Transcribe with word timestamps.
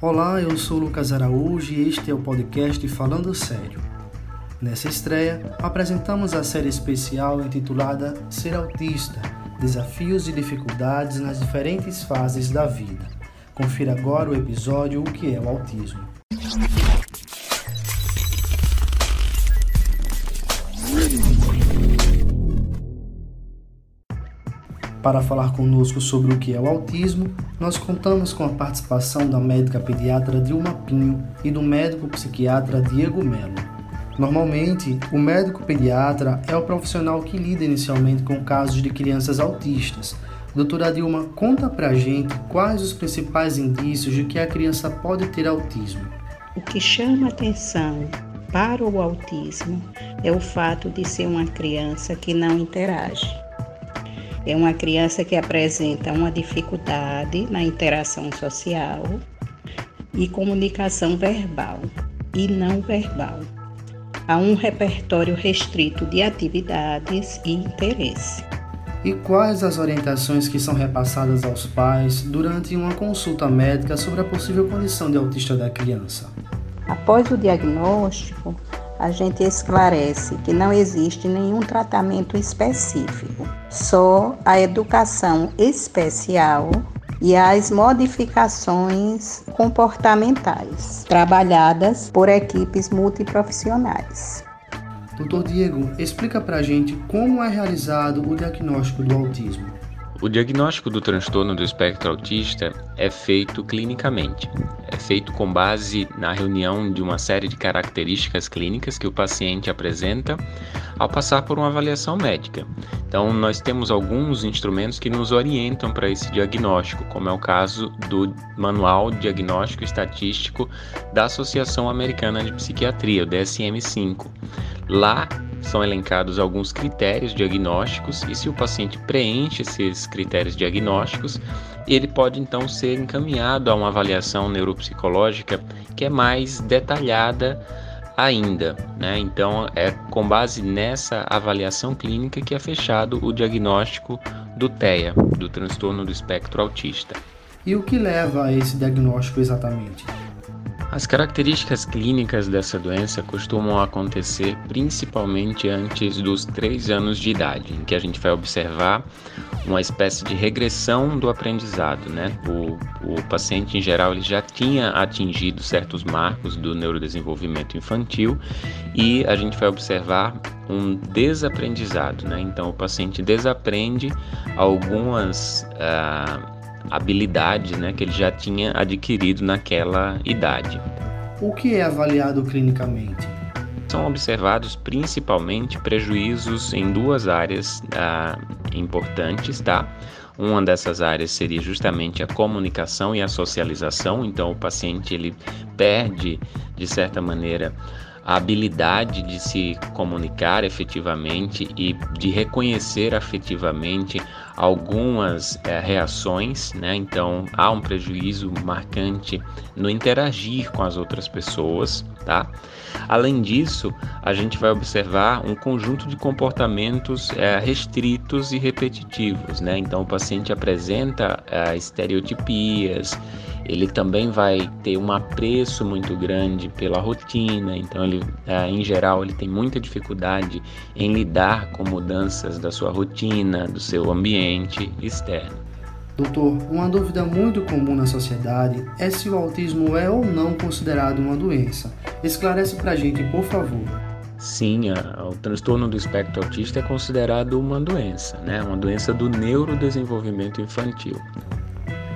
Olá, 0.00 0.40
eu 0.40 0.56
sou 0.56 0.78
Lucas 0.78 1.12
Araújo 1.12 1.72
e 1.72 1.88
este 1.88 2.10
é 2.10 2.14
o 2.14 2.22
podcast 2.22 2.86
Falando 2.88 3.34
Sério. 3.34 3.80
Nessa 4.60 4.88
estreia, 4.88 5.56
apresentamos 5.60 6.34
a 6.34 6.42
série 6.42 6.68
especial 6.68 7.40
intitulada 7.40 8.14
Ser 8.30 8.54
Autista 8.54 9.20
Desafios 9.60 10.26
e 10.26 10.32
Dificuldades 10.32 11.20
nas 11.20 11.38
Diferentes 11.38 12.02
Fases 12.02 12.50
da 12.50 12.64
Vida. 12.64 13.06
Confira 13.54 13.92
agora 13.92 14.30
o 14.30 14.34
episódio 14.34 15.02
O 15.02 15.04
que 15.04 15.34
é 15.34 15.38
o 15.38 15.50
Autismo. 15.50 16.08
Para 25.02 25.22
falar 25.22 25.52
conosco 25.54 25.98
sobre 25.98 26.34
o 26.34 26.38
que 26.38 26.54
é 26.54 26.60
o 26.60 26.68
autismo, 26.68 27.26
nós 27.58 27.78
contamos 27.78 28.34
com 28.34 28.44
a 28.44 28.50
participação 28.50 29.28
da 29.28 29.40
médica 29.40 29.80
pediatra 29.80 30.38
Dilma 30.38 30.74
Pinho 30.86 31.26
e 31.42 31.50
do 31.50 31.62
médico 31.62 32.06
psiquiatra 32.06 32.82
Diego 32.82 33.24
Melo. 33.24 33.54
Normalmente, 34.18 34.98
o 35.10 35.18
médico 35.18 35.64
pediatra 35.64 36.42
é 36.46 36.54
o 36.54 36.62
profissional 36.62 37.22
que 37.22 37.38
lida 37.38 37.64
inicialmente 37.64 38.22
com 38.22 38.44
casos 38.44 38.82
de 38.82 38.90
crianças 38.90 39.40
autistas. 39.40 40.14
Doutora 40.54 40.92
Dilma, 40.92 41.24
conta 41.34 41.70
pra 41.70 41.94
gente 41.94 42.38
quais 42.50 42.82
os 42.82 42.92
principais 42.92 43.56
indícios 43.56 44.14
de 44.14 44.24
que 44.24 44.38
a 44.38 44.46
criança 44.46 44.90
pode 44.90 45.28
ter 45.28 45.46
autismo. 45.46 46.06
O 46.54 46.60
que 46.60 46.78
chama 46.78 47.28
atenção 47.28 48.06
para 48.52 48.84
o 48.84 49.00
autismo 49.00 49.80
é 50.22 50.30
o 50.30 50.40
fato 50.40 50.90
de 50.90 51.08
ser 51.08 51.26
uma 51.26 51.46
criança 51.46 52.14
que 52.14 52.34
não 52.34 52.58
interage 52.58 53.49
é 54.46 54.56
uma 54.56 54.72
criança 54.72 55.24
que 55.24 55.36
apresenta 55.36 56.12
uma 56.12 56.30
dificuldade 56.30 57.46
na 57.50 57.62
interação 57.62 58.30
social 58.32 59.02
e 60.14 60.28
comunicação 60.28 61.16
verbal 61.16 61.80
e 62.34 62.48
não 62.48 62.80
verbal. 62.80 63.40
Há 64.26 64.36
um 64.36 64.54
repertório 64.54 65.34
restrito 65.34 66.06
de 66.06 66.22
atividades 66.22 67.40
e 67.44 67.52
interesse. 67.52 68.44
E 69.02 69.14
quais 69.14 69.64
as 69.64 69.78
orientações 69.78 70.46
que 70.46 70.60
são 70.60 70.74
repassadas 70.74 71.42
aos 71.42 71.66
pais 71.66 72.20
durante 72.20 72.76
uma 72.76 72.94
consulta 72.94 73.48
médica 73.48 73.96
sobre 73.96 74.20
a 74.20 74.24
possível 74.24 74.68
condição 74.68 75.10
de 75.10 75.16
autista 75.16 75.56
da 75.56 75.70
criança? 75.70 76.28
Após 76.86 77.30
o 77.30 77.36
diagnóstico, 77.36 78.54
a 79.00 79.10
gente 79.10 79.42
esclarece 79.42 80.36
que 80.44 80.52
não 80.52 80.70
existe 80.70 81.26
nenhum 81.26 81.60
tratamento 81.60 82.36
específico, 82.36 83.48
só 83.70 84.38
a 84.44 84.60
educação 84.60 85.50
especial 85.56 86.70
e 87.22 87.34
as 87.34 87.70
modificações 87.70 89.42
comportamentais, 89.54 91.04
trabalhadas 91.08 92.10
por 92.10 92.28
equipes 92.28 92.90
multiprofissionais. 92.90 94.44
Doutor 95.16 95.44
Diego, 95.44 95.90
explica 95.98 96.40
pra 96.40 96.62
gente 96.62 96.94
como 97.08 97.42
é 97.42 97.48
realizado 97.48 98.26
o 98.26 98.36
diagnóstico 98.36 99.02
do 99.02 99.14
autismo. 99.16 99.66
O 100.22 100.28
diagnóstico 100.28 100.90
do 100.90 101.00
transtorno 101.00 101.56
do 101.56 101.64
espectro 101.64 102.10
autista 102.10 102.74
é 102.98 103.08
feito 103.08 103.64
clinicamente. 103.64 104.50
É 104.88 104.96
feito 104.98 105.32
com 105.32 105.50
base 105.50 106.06
na 106.18 106.34
reunião 106.34 106.92
de 106.92 107.00
uma 107.00 107.16
série 107.16 107.48
de 107.48 107.56
características 107.56 108.46
clínicas 108.46 108.98
que 108.98 109.06
o 109.06 109.12
paciente 109.12 109.70
apresenta 109.70 110.36
ao 110.98 111.08
passar 111.08 111.40
por 111.40 111.58
uma 111.58 111.68
avaliação 111.68 112.18
médica. 112.18 112.66
Então, 113.08 113.32
nós 113.32 113.62
temos 113.62 113.90
alguns 113.90 114.44
instrumentos 114.44 114.98
que 114.98 115.08
nos 115.08 115.32
orientam 115.32 115.90
para 115.90 116.10
esse 116.10 116.30
diagnóstico, 116.30 117.02
como 117.04 117.30
é 117.30 117.32
o 117.32 117.38
caso 117.38 117.88
do 118.10 118.34
Manual 118.58 119.10
Diagnóstico 119.10 119.84
Estatístico 119.84 120.68
da 121.14 121.24
Associação 121.24 121.88
Americana 121.88 122.44
de 122.44 122.52
Psiquiatria, 122.52 123.22
o 123.22 123.26
DSM-5. 123.26 124.26
Lá 124.86 125.26
são 125.62 125.82
elencados 125.82 126.38
alguns 126.38 126.72
critérios 126.72 127.34
diagnósticos 127.34 128.22
e 128.28 128.34
se 128.34 128.48
o 128.48 128.52
paciente 128.52 128.98
preenche 128.98 129.62
esses 129.62 130.06
critérios 130.06 130.56
diagnósticos, 130.56 131.40
ele 131.86 132.06
pode 132.06 132.40
então 132.40 132.68
ser 132.68 132.98
encaminhado 132.98 133.70
a 133.70 133.74
uma 133.74 133.88
avaliação 133.88 134.48
neuropsicológica 134.48 135.60
que 135.96 136.04
é 136.04 136.08
mais 136.08 136.60
detalhada 136.60 137.60
ainda, 138.16 138.76
né? 138.98 139.18
Então 139.18 139.68
é 139.74 139.90
com 140.10 140.26
base 140.26 140.62
nessa 140.62 141.24
avaliação 141.28 141.94
clínica 141.94 142.40
que 142.40 142.54
é 142.54 142.58
fechado 142.58 143.18
o 143.24 143.32
diagnóstico 143.32 144.20
do 144.56 144.68
TEA, 144.68 145.14
do 145.38 145.48
transtorno 145.48 146.04
do 146.04 146.12
espectro 146.12 146.60
autista. 146.60 147.14
E 147.64 147.74
o 147.74 147.82
que 147.82 147.98
leva 147.98 148.44
a 148.44 148.52
esse 148.52 148.76
diagnóstico 148.76 149.40
exatamente? 149.40 150.04
As 150.92 151.06
características 151.06 151.84
clínicas 151.84 152.48
dessa 152.48 152.76
doença 152.76 153.22
costumam 153.22 153.80
acontecer 153.80 154.56
principalmente 154.66 155.68
antes 155.68 156.20
dos 156.20 156.44
3 156.44 156.90
anos 156.90 157.18
de 157.18 157.30
idade, 157.30 157.72
em 157.72 157.84
que 157.84 157.94
a 157.94 157.98
gente 158.00 158.18
vai 158.18 158.32
observar 158.32 159.04
uma 159.66 159.80
espécie 159.80 160.24
de 160.24 160.34
regressão 160.34 161.16
do 161.16 161.30
aprendizado. 161.30 162.10
Né? 162.10 162.36
O, 162.48 162.76
o 163.12 163.22
paciente, 163.28 163.78
em 163.78 163.80
geral, 163.80 164.10
ele 164.12 164.20
já 164.20 164.42
tinha 164.42 164.90
atingido 164.90 165.62
certos 165.62 166.02
marcos 166.02 166.56
do 166.56 166.74
neurodesenvolvimento 166.74 167.76
infantil 167.76 168.36
e 168.92 169.24
a 169.26 169.36
gente 169.36 169.56
vai 169.56 169.68
observar 169.68 170.34
um 170.68 170.96
desaprendizado. 170.96 172.26
Né? 172.26 172.40
Então, 172.40 172.68
o 172.68 172.72
paciente 172.72 173.22
desaprende 173.22 174.12
algumas. 174.56 175.64
Uh, 175.74 176.59
habilidades 176.90 177.78
né, 177.78 177.92
que 177.92 178.04
ele 178.04 178.12
já 178.12 178.30
tinha 178.30 178.72
adquirido 178.74 179.42
naquela 179.42 180.18
idade. 180.24 180.80
O 181.40 181.52
que 181.54 181.74
é 181.74 181.82
avaliado 181.82 182.42
clinicamente? 182.44 183.26
São 183.88 184.06
observados 184.06 184.76
principalmente 184.76 185.78
prejuízos 185.80 186.72
em 186.72 186.92
duas 186.92 187.26
áreas 187.26 187.82
ah, 187.96 188.38
importantes, 188.72 189.60
tá? 189.60 189.88
Uma 190.38 190.62
dessas 190.62 191.02
áreas 191.02 191.32
seria 191.32 191.60
justamente 191.60 192.22
a 192.22 192.26
comunicação 192.26 193.14
e 193.14 193.20
a 193.20 193.28
socialização. 193.28 194.24
Então, 194.24 194.52
o 194.52 194.56
paciente 194.56 195.12
ele 195.12 195.34
perde, 195.76 196.40
de 196.76 196.86
certa 196.86 197.20
maneira, 197.20 197.74
a 198.24 198.36
habilidade 198.36 199.22
de 199.22 199.40
se 199.40 199.78
comunicar 199.94 200.64
efetivamente 200.64 201.68
e 201.76 201.94
de 202.18 202.30
reconhecer 202.30 203.14
afetivamente 203.14 204.20
algumas 204.56 205.58
é, 205.64 205.80
reações, 205.80 206.72
né? 206.74 206.94
Então 206.94 207.46
há 207.54 207.70
um 207.70 207.80
prejuízo 207.80 208.52
marcante 208.62 209.40
no 209.74 209.88
interagir 209.88 210.70
com 210.72 210.82
as 210.82 210.96
outras 210.96 211.26
pessoas, 211.26 212.04
tá? 212.26 212.46
Além 213.08 213.40
disso, 213.40 213.92
a 214.22 214.34
gente 214.34 214.58
vai 214.58 214.70
observar 214.70 215.46
um 215.46 215.54
conjunto 215.54 216.06
de 216.06 216.16
comportamentos 216.16 217.30
é, 217.36 217.58
restritos 217.58 218.52
e 218.52 218.58
repetitivos, 218.58 219.60
né? 219.60 219.78
Então 219.78 220.02
o 220.02 220.06
paciente 220.06 220.52
apresenta 220.52 221.42
é, 221.50 221.76
estereotipias, 221.76 223.18
ele 223.64 223.86
também 223.86 224.30
vai 224.30 224.70
ter 224.82 224.96
um 224.96 225.12
apreço 225.12 225.84
muito 225.84 226.16
grande 226.16 226.68
pela 226.68 227.00
rotina, 227.00 227.76
então 227.76 228.04
ele, 228.04 228.22
é, 228.46 228.68
em 228.68 228.82
geral, 228.82 229.22
ele 229.22 229.32
tem 229.32 229.48
muita 229.48 229.80
dificuldade 229.80 230.62
em 230.96 231.12
lidar 231.12 231.70
com 231.72 231.88
mudanças 231.88 232.58
da 232.58 232.70
sua 232.70 232.90
rotina, 232.90 233.66
do 233.66 233.80
seu 233.80 234.10
ambiente 234.10 234.92
externo. 235.00 235.70
Doutor, 236.16 236.58
uma 236.70 236.88
dúvida 236.88 237.24
muito 237.24 237.62
comum 237.62 237.94
na 237.94 238.06
sociedade 238.06 238.84
é 238.98 239.08
se 239.08 239.30
o 239.30 239.36
autismo 239.36 239.96
é 239.96 240.10
ou 240.10 240.24
não 240.24 240.52
considerado 240.54 241.18
uma 241.18 241.34
doença. 241.34 241.90
Esclarece 242.22 242.76
pra 242.76 242.94
gente, 242.94 243.22
por 243.24 243.42
favor. 243.44 243.80
Sim, 244.36 244.90
a, 244.90 245.24
o 245.24 245.34
transtorno 245.36 245.88
do 245.88 245.96
espectro 245.96 246.42
autista 246.42 246.80
é 246.80 246.82
considerado 246.82 247.58
uma 247.58 247.80
doença, 247.80 248.38
né? 248.38 248.62
Uma 248.62 248.76
doença 248.76 249.12
do 249.12 249.28
neurodesenvolvimento 249.28 250.60
infantil. 250.60 251.16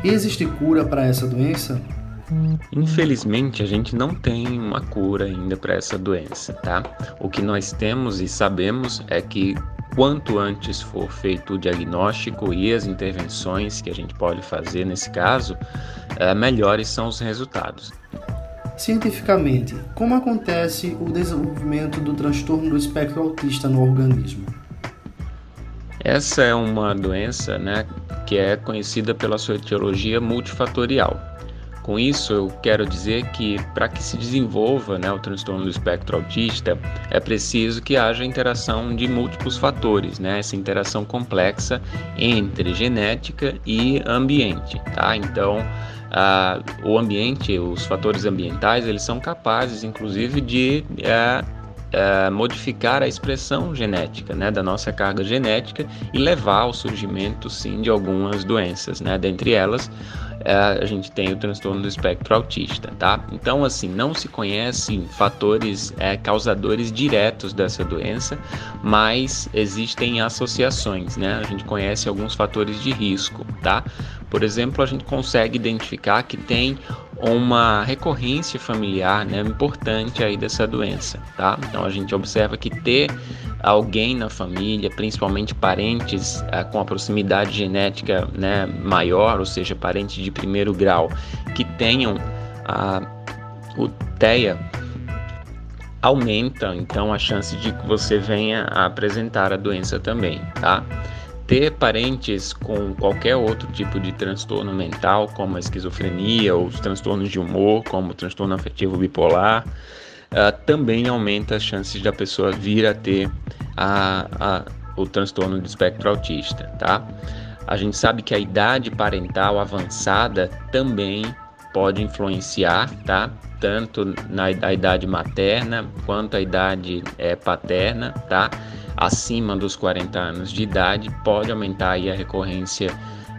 Existe 0.05 0.45
cura 0.45 0.85
para 0.85 1.07
essa 1.07 1.27
doença? 1.27 1.81
Infelizmente, 2.71 3.63
a 3.63 3.67
gente 3.67 3.97
não 3.97 4.15
tem 4.15 4.47
uma 4.59 4.83
cura 4.83 5.25
ainda 5.25 5.57
para 5.57 5.75
essa 5.75 5.97
doença, 5.97 6.53
tá? 6.53 6.83
O 7.19 7.31
que 7.31 7.41
nós 7.41 7.73
temos 7.73 8.21
e 8.21 8.29
sabemos 8.29 9.03
é 9.09 9.23
que 9.23 9.55
quanto 9.95 10.39
antes 10.39 10.83
for 10.83 11.11
feito 11.11 11.55
o 11.55 11.59
diagnóstico 11.59 12.53
e 12.53 12.75
as 12.75 12.85
intervenções 12.85 13.81
que 13.81 13.89
a 13.89 13.95
gente 13.95 14.15
pode 14.15 14.43
fazer 14.43 14.85
nesse 14.85 15.09
caso, 15.09 15.57
é, 16.17 16.35
melhores 16.35 16.89
são 16.89 17.09
os 17.09 17.19
resultados. 17.19 17.91
Cientificamente, 18.77 19.75
como 19.95 20.15
acontece 20.15 20.95
o 21.01 21.11
desenvolvimento 21.11 21.99
do 21.99 22.13
transtorno 22.13 22.69
do 22.69 22.77
espectro 22.77 23.23
autista 23.23 23.71
no 23.71 23.83
organismo? 23.83 24.45
Essa 26.05 26.43
é 26.43 26.55
uma 26.55 26.95
doença 26.95 27.59
né, 27.59 27.87
que 28.27 28.37
é 28.37 28.57
conhecida 28.57 29.15
pela 29.15 29.39
sua 29.39 29.55
etiologia 29.55 30.21
multifatorial. 30.21 31.19
Com 31.83 31.99
isso, 31.99 32.33
eu 32.33 32.49
quero 32.63 32.87
dizer 32.87 33.31
que 33.33 33.57
para 33.75 33.89
que 33.89 34.03
se 34.03 34.17
desenvolva 34.17 34.99
né, 34.99 35.11
o 35.13 35.19
transtorno 35.19 35.65
do 35.65 35.71
espectro 35.71 36.17
autista, 36.17 36.79
é 37.11 37.21
preciso 37.21 37.83
que 37.83 37.97
haja 37.97 38.25
interação 38.25 38.95
de 38.97 39.07
múltiplos 39.07 39.59
fatores, 39.59 40.19
né, 40.19 40.39
essa 40.39 40.57
interação 40.57 41.05
complexa 41.05 41.83
entre 42.17 42.73
genética 42.73 43.55
e 43.67 44.03
ambiente. 44.07 44.81
Tá? 44.95 45.15
Então, 45.15 45.59
o 46.83 46.99
ambiente, 46.99 47.59
os 47.59 47.85
fatores 47.85 48.25
ambientais, 48.25 48.87
eles 48.87 49.03
são 49.03 49.21
capazes, 49.21 49.85
inclusive, 49.85 50.41
de 50.41 50.85
é, 51.03 51.45
é, 51.95 52.31
modificar 52.31 53.03
a 53.03 53.09
expressão 53.09 53.75
genética, 53.75 54.35
né, 54.35 54.51
da 54.51 54.63
nossa 54.63 54.93
carga 54.93 55.23
genética 55.23 55.87
e 56.13 56.19
levar 56.19 56.63
ao 56.63 56.73
surgimento, 56.73 57.49
sim, 57.49 57.81
de 57.81 57.89
algumas 57.89 58.45
doenças, 58.45 59.01
né, 59.01 59.17
dentre 59.17 59.53
elas 59.53 59.91
é, 60.45 60.55
a 60.55 60.85
gente 60.85 61.11
tem 61.11 61.33
o 61.33 61.37
transtorno 61.37 61.81
do 61.81 61.89
espectro 61.89 62.35
autista, 62.35 62.93
tá? 62.99 63.25
Então, 63.33 63.65
assim, 63.65 63.89
não 63.89 64.13
se 64.13 64.29
conhecem 64.29 65.07
fatores 65.07 65.95
é, 65.99 66.17
causadores 66.19 66.93
diretos 66.93 67.55
dessa 67.55 67.83
doença, 67.83 68.39
mas 68.83 69.49
existem 69.55 70.21
associações, 70.21 71.17
né? 71.17 71.41
A 71.43 71.45
gente 71.45 71.65
conhece 71.65 72.09
alguns 72.09 72.35
fatores 72.35 72.83
de 72.83 72.93
risco, 72.93 73.45
tá? 73.63 73.83
Por 74.29 74.43
exemplo, 74.43 74.83
a 74.83 74.87
gente 74.87 75.05
consegue 75.05 75.57
identificar 75.57 76.23
que 76.25 76.37
tem 76.37 76.79
uma 77.21 77.85
recorrência 77.85 78.59
familiar 78.59 79.25
né, 79.25 79.41
importante 79.41 80.23
aí 80.23 80.37
dessa 80.37 80.67
doença, 80.67 81.19
tá? 81.37 81.59
Então 81.69 81.85
a 81.85 81.91
gente 81.91 82.15
observa 82.15 82.57
que 82.57 82.71
ter 82.71 83.11
alguém 83.63 84.15
na 84.15 84.29
família, 84.29 84.91
principalmente 84.91 85.55
parentes 85.55 86.41
uh, 86.41 86.71
com 86.71 86.81
a 86.81 86.85
proximidade 86.85 87.53
genética 87.53 88.29
né, 88.35 88.67
maior, 88.67 89.39
ou 89.39 89.47
seja, 89.47 89.75
parentes 89.75 90.23
de 90.23 90.31
primeiro 90.31 90.73
grau, 90.73 91.11
que 91.55 91.65
tenham 91.65 92.17
uh, 92.17 93.83
o 93.83 93.89
TEA, 94.19 94.59
aumenta 96.03 96.75
então 96.75 97.13
a 97.15 97.19
chance 97.19 97.57
de 97.57 97.73
que 97.73 97.87
você 97.87 98.19
venha 98.19 98.65
a 98.71 98.85
apresentar 98.85 99.53
a 99.53 99.57
doença 99.57 99.99
também, 99.99 100.41
tá? 100.61 100.85
Ter 101.47 101.73
parentes 101.73 102.53
com 102.53 102.95
qualquer 102.95 103.37
outro 103.37 103.71
tipo 103.73 104.01
de 104.01 104.13
transtorno 104.13 104.73
mental, 104.73 105.29
como 105.35 105.57
a 105.57 105.61
esquizofrenia 105.61 106.55
ou 106.55 106.67
os 106.67 106.81
transtornos 106.81 107.29
de 107.29 107.39
humor, 107.39 107.85
como 107.85 108.11
o 108.11 108.15
transtorno 108.15 108.55
afetivo 108.55 108.97
bipolar, 108.97 109.65
uh, 109.67 110.65
também 110.65 111.07
aumenta 111.09 111.57
as 111.57 111.63
chances 111.63 112.01
da 112.01 112.13
pessoa 112.13 112.51
vir 112.53 112.87
a 112.87 112.95
ter 112.95 113.31
a, 113.77 114.27
a, 114.41 114.65
o 114.97 115.07
transtorno 115.07 115.61
do 115.61 115.67
espectro 115.67 116.09
autista, 116.09 116.65
tá? 116.79 117.07
A 117.67 117.77
gente 117.77 117.97
sabe 117.97 118.23
que 118.23 118.35
a 118.35 118.39
idade 118.39 118.91
parental 118.91 119.59
avançada 119.59 120.49
também 120.71 121.25
pode 121.73 122.03
influenciar, 122.03 122.91
tá? 123.05 123.31
Tanto 123.61 124.15
na 124.29 124.51
idade 124.73 125.07
materna 125.07 125.87
quanto 126.05 126.37
a 126.37 126.41
idade 126.41 127.03
é, 127.17 127.35
paterna, 127.35 128.13
tá? 128.29 128.51
Acima 128.97 129.57
dos 129.57 129.77
40 129.77 130.19
anos 130.19 130.53
de 130.53 130.63
idade 130.63 131.11
pode 131.25 131.51
aumentar 131.51 131.93
aí 131.93 132.11
a 132.11 132.15
recorrência 132.15 132.91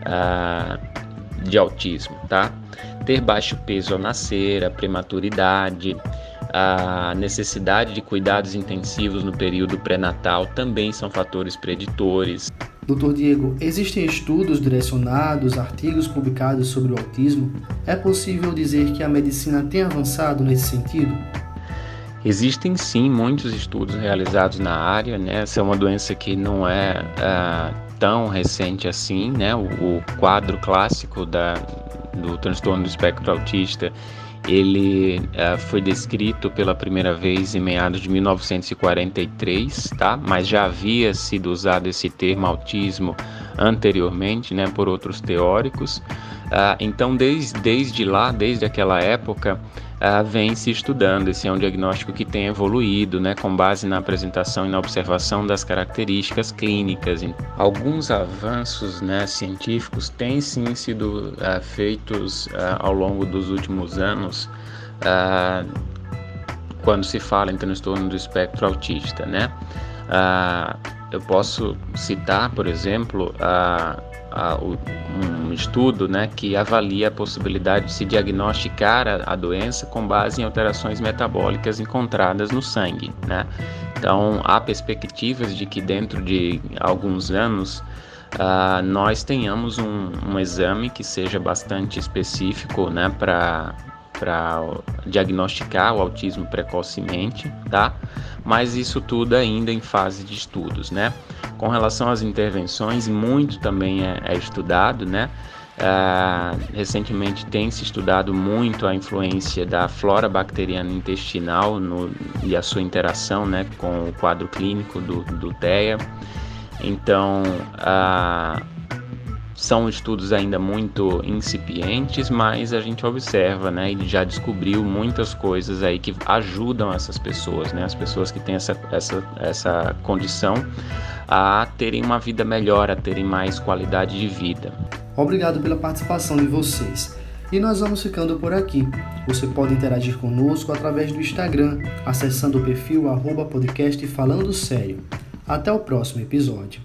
ah, 0.06 0.78
de 1.44 1.57
autismo, 1.57 2.16
tá? 2.28 2.52
Ter 3.06 3.22
baixo 3.22 3.56
peso 3.66 3.94
ao 3.94 4.00
nascer, 4.00 4.63
a 4.63 4.69
prematuridade, 4.69 5.96
a 6.54 7.13
necessidade 7.16 7.94
de 7.94 8.02
cuidados 8.02 8.56
intensivos 8.56 9.24
no 9.24 9.31
período 9.31 9.78
pré-natal 9.78 10.46
também 10.48 10.92
são 10.92 11.10
fatores 11.10 11.56
preditores. 11.56 12.52
Doutor 12.88 13.13
Diego, 13.13 13.56
existem 13.60 14.06
estudos 14.06 14.62
direcionados, 14.62 15.57
artigos 15.57 16.07
publicados 16.07 16.68
sobre 16.68 16.94
o 16.94 16.98
autismo? 16.98 17.52
É 17.86 17.96
possível 17.96 18.54
dizer 18.54 18.92
que 18.94 19.04
a 19.04 19.10
medicina 19.10 19.63
tem 19.63 19.81
avançado 19.81 20.44
nesse 20.44 20.69
sentido? 20.69 21.16
Existem 22.25 22.75
sim 22.75 23.07
muitos 23.07 23.54
estudos 23.54 23.95
realizados 23.95 24.57
na 24.57 24.75
área, 24.75 25.16
né? 25.16 25.44
Essa 25.44 25.60
é 25.60 25.63
uma 25.63 25.77
doença 25.77 26.16
que 26.16 26.36
não 26.36 26.68
é 26.68 27.06
uh, 27.19 27.75
tão 28.00 28.27
recente 28.27 28.88
assim, 28.88 29.30
né? 29.30 29.54
O, 29.54 29.66
o, 29.66 30.04
quadro 30.18 30.57
clássico 30.57 31.24
da, 31.24 31.54
do 32.16 32.36
transtorno 32.39 32.81
do 32.81 32.89
espectro 32.89 33.31
autista 33.31 33.94
ele 34.48 35.19
uh, 35.19 35.57
foi 35.57 35.81
descrito 35.81 36.50
pela 36.50 36.74
primeira 36.74 37.13
vez 37.13 37.54
em 37.54 37.60
meados 37.60 38.01
de 38.01 38.10
1943, 38.10 39.94
tá? 39.98 40.18
Mas 40.18 40.48
já 40.48 40.66
havia 40.66 41.13
sido 41.13 41.51
usado 41.51 41.88
esse 41.88 42.10
termo 42.10 42.48
autismo 42.48 43.16
anteriormente, 43.56 44.54
né? 44.54 44.68
Por 44.68 44.89
outros 44.89 45.21
teóricos. 45.21 45.98
Uh, 46.48 46.75
então, 46.80 47.16
desde, 47.16 47.60
desde 47.60 48.04
lá, 48.04 48.31
desde 48.31 48.66
aquela 48.66 49.00
época, 49.00 49.60
uh, 50.01 50.24
vem 50.25 50.56
se 50.56 50.71
estudando. 50.71 51.30
Esse 51.30 51.47
é 51.47 51.51
um 51.51 51.57
diagnóstico 51.57 52.12
que 52.12 52.25
tem 52.25 52.47
evoluído, 52.47 53.19
né, 53.19 53.36
com 53.36 53.56
base 53.56 53.88
na 53.88 53.97
apresentação 53.97 54.65
e 54.65 54.69
na 54.69 54.80
observação 54.80 55.45
das 55.45 55.63
características 55.63 56.51
clínicas. 56.51 57.21
Alguns 57.57 58.12
avanços 58.12 59.01
né, 59.01 59.25
científicos 59.27 60.09
têm 60.09 60.42
sim 60.42 60.75
sido 60.75 61.33
uh, 61.33 61.62
feitos 61.62 62.47
uh, 62.47 62.77
ao 62.80 62.94
longo 62.94 63.25
dos 63.25 63.50
últimos 63.50 63.97
anos. 63.97 64.50
quando 66.83 67.03
se 67.03 67.19
fala 67.19 67.51
em 67.51 67.57
transtorno 67.57 68.09
do 68.09 68.15
espectro 68.15 68.68
autista, 68.68 69.25
né? 69.25 69.51
eu 71.12 71.19
posso 71.21 71.75
citar, 71.95 72.50
por 72.51 72.68
exemplo, 72.68 73.33
a 74.36 74.58
um 74.62 75.54
estudo 75.54 76.08
né, 76.08 76.30
que 76.36 76.56
avalia 76.56 77.08
a 77.08 77.12
possibilidade 77.12 77.86
de 77.86 77.94
se 77.94 78.04
diagnosticar 78.04 79.08
a, 79.08 79.22
a, 79.26 79.36
doença 79.36 79.86
com 79.86 80.06
base 80.06 80.42
em 80.42 80.44
alterações 80.44 81.00
metabólicas 81.00 81.80
encontradas 81.80 82.52
no 82.52 82.62
sangue. 82.62 83.12
Né? 83.26 83.46
Então, 83.98 84.42
há 84.44 84.60
perspectivas 84.60 85.56
de 85.56 85.66
que 85.66 85.82
dentro 85.82 86.22
de 86.22 86.62
alguns 86.80 87.32
anos 87.32 87.80
uh, 88.36 88.84
nós 88.84 89.24
tenhamos 89.24 89.78
um, 89.78 90.12
um, 90.28 90.38
exame 90.38 90.90
que 90.90 91.04
seja 91.04 91.40
bastante 91.40 91.98
específico 91.98 92.90
né, 92.90 93.10
para 93.18 93.74
para 94.20 94.62
diagnosticar 95.06 95.96
o 95.96 96.02
autismo 96.02 96.46
precocemente, 96.48 97.52
tá? 97.70 97.94
Mas 98.44 98.76
isso 98.76 99.02
tudo 99.02 99.36
ainda 99.36 99.72
em 99.72 99.80
fase 99.80 100.24
de 100.24 100.34
estudos, 100.34 100.92
né? 100.92 101.14
Com 101.58 101.68
relação 101.70 102.10
às 102.10 102.22
intervenções, 102.22 103.08
muito 103.08 103.60
também 103.60 104.04
é, 104.04 104.20
é 104.26 104.36
estudado, 104.36 105.06
né? 105.06 105.30
Uh, 105.78 106.58
recentemente 106.74 107.46
tem 107.48 107.70
se 107.70 107.84
estudado 107.84 108.34
muito 108.34 108.88
a 108.88 108.96
influência 108.96 109.66
da 109.66 109.90
flora 109.90 110.30
bacteriana 110.30 110.90
intestinal 110.90 111.82
no, 111.82 112.10
e 112.44 112.56
a 112.56 112.62
sua 112.62 112.82
interação 112.82 113.46
né, 113.46 113.66
com 113.78 114.08
o 114.08 114.14
quadro 114.14 114.48
clínico 114.48 115.02
do, 115.02 115.24
do 115.24 115.54
TEA. 115.56 115.98
Então, 116.80 117.44
uh, 117.44 118.75
são 119.56 119.88
estudos 119.88 120.34
ainda 120.34 120.60
muito 120.60 121.22
incipientes, 121.25 122.30
mas 122.30 122.74
a 122.74 122.81
gente 122.81 123.06
observa, 123.06 123.71
né, 123.71 123.94
e 123.94 124.07
já 124.07 124.26
descobriu 124.26 124.83
muitas 124.83 125.33
coisas 125.33 125.81
aí 125.81 125.97
que 125.97 126.14
ajudam 126.26 126.92
essas 126.92 127.18
pessoas, 127.18 127.71
né, 127.71 127.85
as 127.85 127.95
pessoas 127.95 128.31
que 128.31 128.40
têm 128.40 128.56
essa, 128.56 128.78
essa, 128.92 129.24
essa 129.40 129.95
condição 130.04 130.56
a 131.28 131.68
terem 131.78 132.04
uma 132.04 132.19
vida 132.19 132.44
melhor, 132.44 132.92
a 132.92 132.95
terem 132.95 133.24
mais 133.24 133.57
qualidade 133.57 134.19
de 134.19 134.28
vida. 134.28 134.74
Obrigado 135.16 135.62
pela 135.62 135.78
participação 135.78 136.35
de 136.35 136.45
vocês. 136.45 137.18
E 137.52 137.59
nós 137.59 137.80
vamos 137.80 138.04
ficando 138.04 138.38
por 138.38 138.52
aqui. 138.52 138.85
Você 139.28 139.47
pode 139.47 139.74
interagir 139.74 140.18
conosco 140.18 140.74
através 140.74 141.12
do 141.12 141.21
Instagram, 141.21 141.80
acessando 142.06 142.57
o 142.57 142.64
perfil 142.64 143.09
arroba 143.09 143.45
podcast 143.45 144.06
Falando 144.07 144.52
Sério. 144.52 145.00
Até 145.47 145.71
o 145.71 145.80
próximo 145.80 146.21
episódio. 146.21 146.81